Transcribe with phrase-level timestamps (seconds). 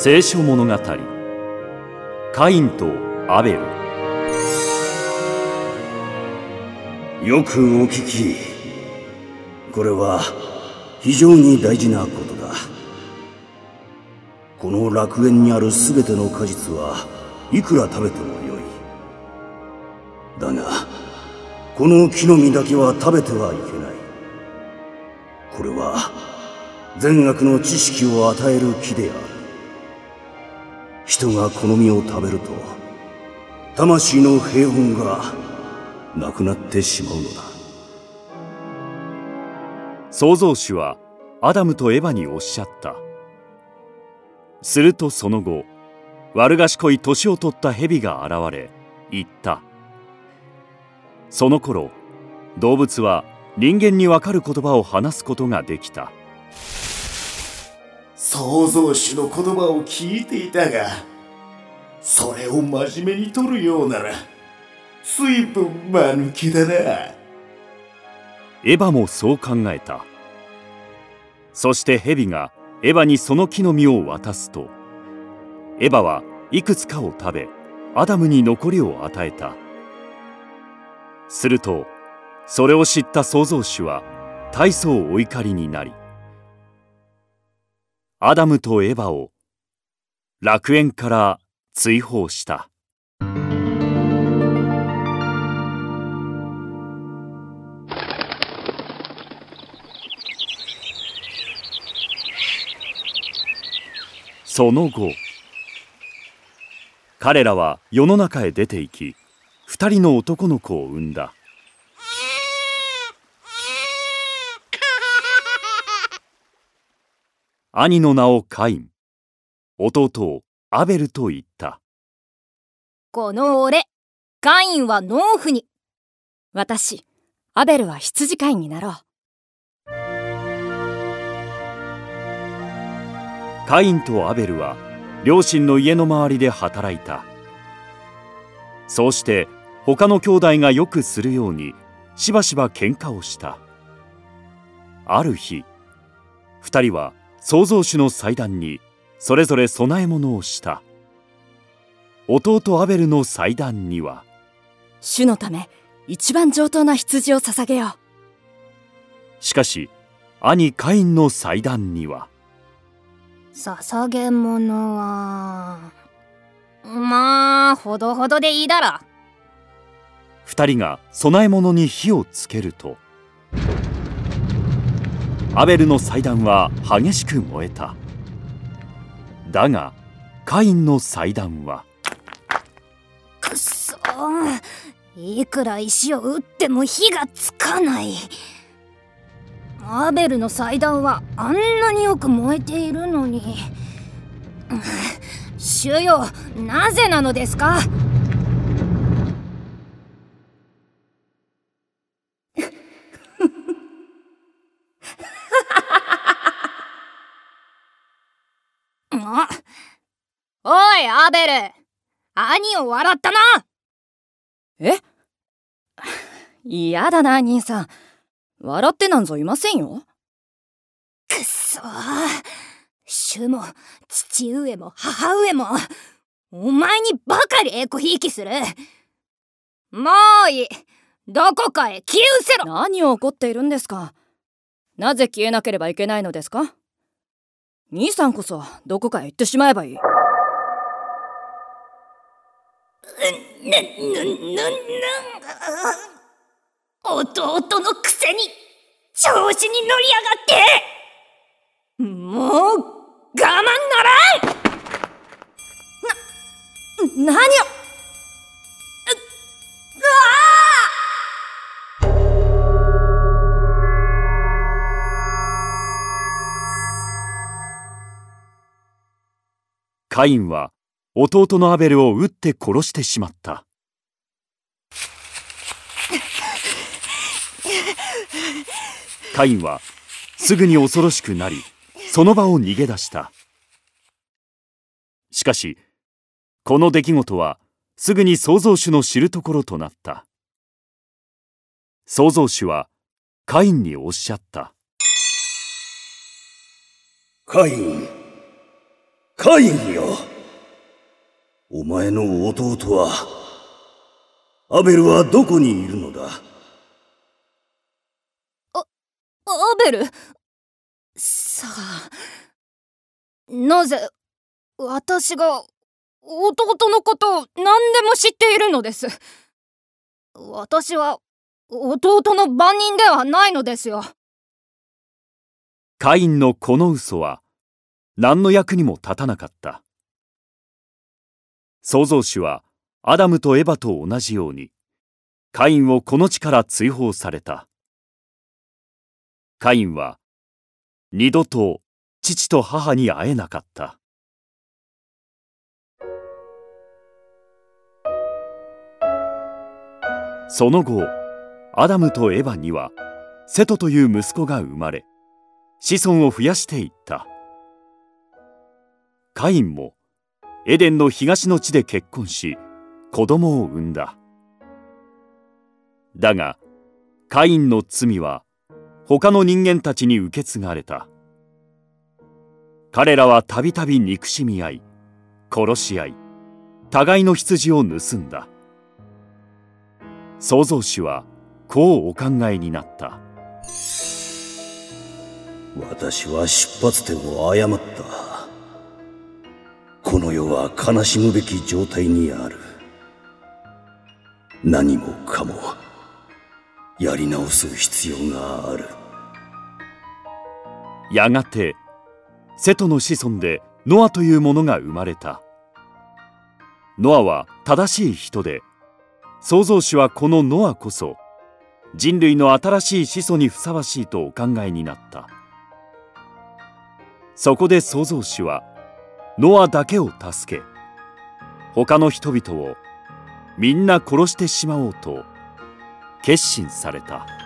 [0.00, 0.78] 聖書物語。
[2.32, 2.86] カインと
[3.26, 3.58] アベル。
[7.26, 8.36] よくお聞き。
[9.72, 10.20] これは
[11.00, 12.54] 非常に大事なことだ。
[14.60, 17.04] この楽園にある全ての果実は
[17.50, 20.40] いくら食べてもよい。
[20.40, 20.86] だが
[21.74, 23.94] この木の実だけは食べてはいけない。
[25.56, 26.12] これは
[26.98, 29.37] 善悪の知識を与える木である。
[31.08, 32.50] 人がこの実を食べると
[33.74, 35.32] 魂の平穏が
[36.14, 37.42] なくなってしまうのだ。
[40.10, 40.98] 創造主は
[41.40, 42.94] アダムとエバにおっしゃった。
[44.60, 45.64] するとその後
[46.34, 48.70] 悪賢い年を取った蛇が現れ
[49.10, 49.62] 言った。
[51.30, 51.90] その頃
[52.58, 53.24] 動物は
[53.56, 56.12] 人間にわかる言葉を話すことができた。
[58.30, 60.90] 創造主の言葉を聞いていたが
[62.02, 64.12] それを真面目に取るようなら
[65.02, 66.74] 随分間抜けだな。
[68.64, 70.04] エヴァもそう考えた。
[71.54, 74.68] そしてヘビがエヴァにその木の実を渡すと
[75.80, 77.48] エヴァはいくつかを食べ
[77.94, 79.54] アダムに残りを与えた。
[81.30, 81.86] すると
[82.46, 84.02] それを知った創造主は
[84.52, 85.94] 大層お怒りになり
[88.20, 89.30] アダムとエヴァを
[90.40, 91.38] 楽園から
[91.72, 92.68] 追放した。
[104.44, 105.12] その後
[107.20, 109.14] 彼らは世の中へ出て行き
[109.68, 111.34] 二人の男の子を産んだ。
[117.80, 118.88] 兄の名をカイン。
[119.78, 121.80] 弟をアベルと言った。
[123.12, 123.84] この俺
[124.40, 125.64] カインは農夫に。
[126.52, 127.06] 私
[127.54, 128.94] アベルは羊飼いになろう。
[133.68, 134.76] カインとアベルは
[135.22, 137.22] 両親の家の周りで働いた。
[138.88, 139.46] そうして
[139.84, 141.74] 他の兄弟がよくするように
[142.16, 143.56] しばしば喧嘩をした。
[145.06, 145.62] ある日
[146.60, 147.12] 二人は
[147.50, 148.78] 創造主の祭壇に
[149.18, 150.82] それぞれ供え物をした。
[152.26, 154.22] 弟アベルの祭壇には
[155.00, 155.70] 主のため
[156.06, 157.92] 一番上等な羊を捧げよう。
[159.40, 159.88] しかし
[160.42, 162.28] 兄カインの祭壇には
[163.54, 165.78] 捧げ物は
[166.84, 168.98] まあほどほどでいいだろ
[170.44, 172.98] 二人が供え物に火をつけると
[175.58, 177.96] アベルの祭壇は激しく燃えた。
[179.50, 179.92] だが
[180.44, 181.84] カインの祭壇は
[183.40, 183.96] くそ
[185.16, 188.14] いくら石を打っても火がつかない。
[189.82, 193.56] アベルの祭壇はあんなによく燃えているのに。
[195.58, 196.24] 主よ
[196.56, 197.80] なぜなのですか
[210.70, 210.70] お
[211.00, 211.52] いアベル。
[212.34, 213.38] 兄を笑ったな。
[214.80, 214.98] え？
[216.64, 217.88] 嫌だな兄さん。
[218.60, 220.02] 笑ってなんぞいませんよ。
[221.28, 221.80] くっそ
[223.04, 223.62] 主も
[224.08, 225.66] 父上も母上も
[226.50, 228.50] お前にばかりエコひいきする。
[229.90, 230.10] も
[230.46, 230.68] ういい。
[231.26, 232.72] どこかへ消え失せろ。
[232.72, 234.14] 何を怒っているんですか。
[234.96, 236.74] なぜ消えなければいけないのですか。
[237.92, 239.98] 兄さんこそどこかへ行ってしまえばいい。
[243.62, 243.76] ぬ、ぬ、
[244.14, 244.62] ぬ、ぬ、
[247.02, 248.38] 弟のくせに
[249.14, 252.84] 調子に乗りやがってもう我
[253.34, 253.50] 慢な
[254.02, 254.10] ら
[257.14, 257.48] んな、何を
[270.08, 270.72] カインは
[271.20, 273.64] 弟のアベルを撃って殺してしまった。
[279.34, 279.80] カインは
[280.36, 281.56] すぐに恐ろしくなり
[282.12, 283.32] その場を逃げ出した。
[285.32, 285.76] しかし
[286.62, 287.58] この出来事は
[287.96, 290.24] すぐに創造主の知るところとなった。
[292.06, 292.88] 創造主は
[293.44, 294.72] カインにおっしゃった。
[297.44, 298.08] カイン
[299.36, 300.27] カインよ。
[301.70, 303.10] お前の弟は
[304.70, 306.22] アベルはどこにいるのだ？
[308.74, 308.84] ア
[309.84, 310.06] ベル？
[311.14, 312.08] さあ
[313.48, 314.08] なぜ
[314.78, 315.62] 私が
[316.22, 319.06] 弟のことを何でも知っているのです？
[320.34, 321.18] 私は
[321.68, 324.04] 弟の番人ではないのですよ。
[325.98, 327.42] カインのこの嘘は
[328.16, 329.82] 何の役にも立たなかった
[331.90, 332.62] 創造主は
[333.02, 334.70] アダムとエバと同じように
[335.52, 337.66] カインをこの地から追放された。
[339.58, 340.18] カインは
[341.12, 341.80] 二度と
[342.20, 343.98] 父と母に会えなかった。
[350.50, 351.08] その後
[351.72, 352.90] アダムとエバには
[353.46, 355.06] セトという息子が生まれ
[355.80, 357.26] 子孫を増やしていった。
[359.32, 359.94] カインも
[360.70, 362.58] エデンの東の地で結婚し
[363.10, 364.18] 子供を産んだ。
[366.14, 366.58] だが
[367.30, 368.42] カインの罪は
[369.06, 371.08] 他の人間たちに受け継がれた。
[372.92, 374.82] 彼らはたびたび憎しみ合い
[375.50, 376.14] 殺し合い
[376.90, 378.46] 互いの羊を盗んだ。
[380.38, 381.24] 創造主は
[381.66, 383.18] こうお考えになった。
[385.90, 388.37] 私は出発点を誤った。
[390.10, 392.56] この世は悲しむべき状態にある。
[394.64, 395.52] 何もかも
[396.98, 398.86] やり直す必要がある。
[401.12, 401.76] やがて
[402.56, 405.42] セトの子孫でノアというものが生まれた。
[406.98, 408.62] ノアは正しい人で
[409.42, 411.16] 創造主はこのノアこそ
[411.94, 415.26] 人類の新しい始祖にふさわしいとお考えになった。
[417.34, 418.64] そこで創造主は
[419.38, 420.62] ノアだけを助け
[421.72, 422.76] 他の人々を
[423.56, 425.24] みんな殺してしまおうと
[426.22, 427.37] 決心された。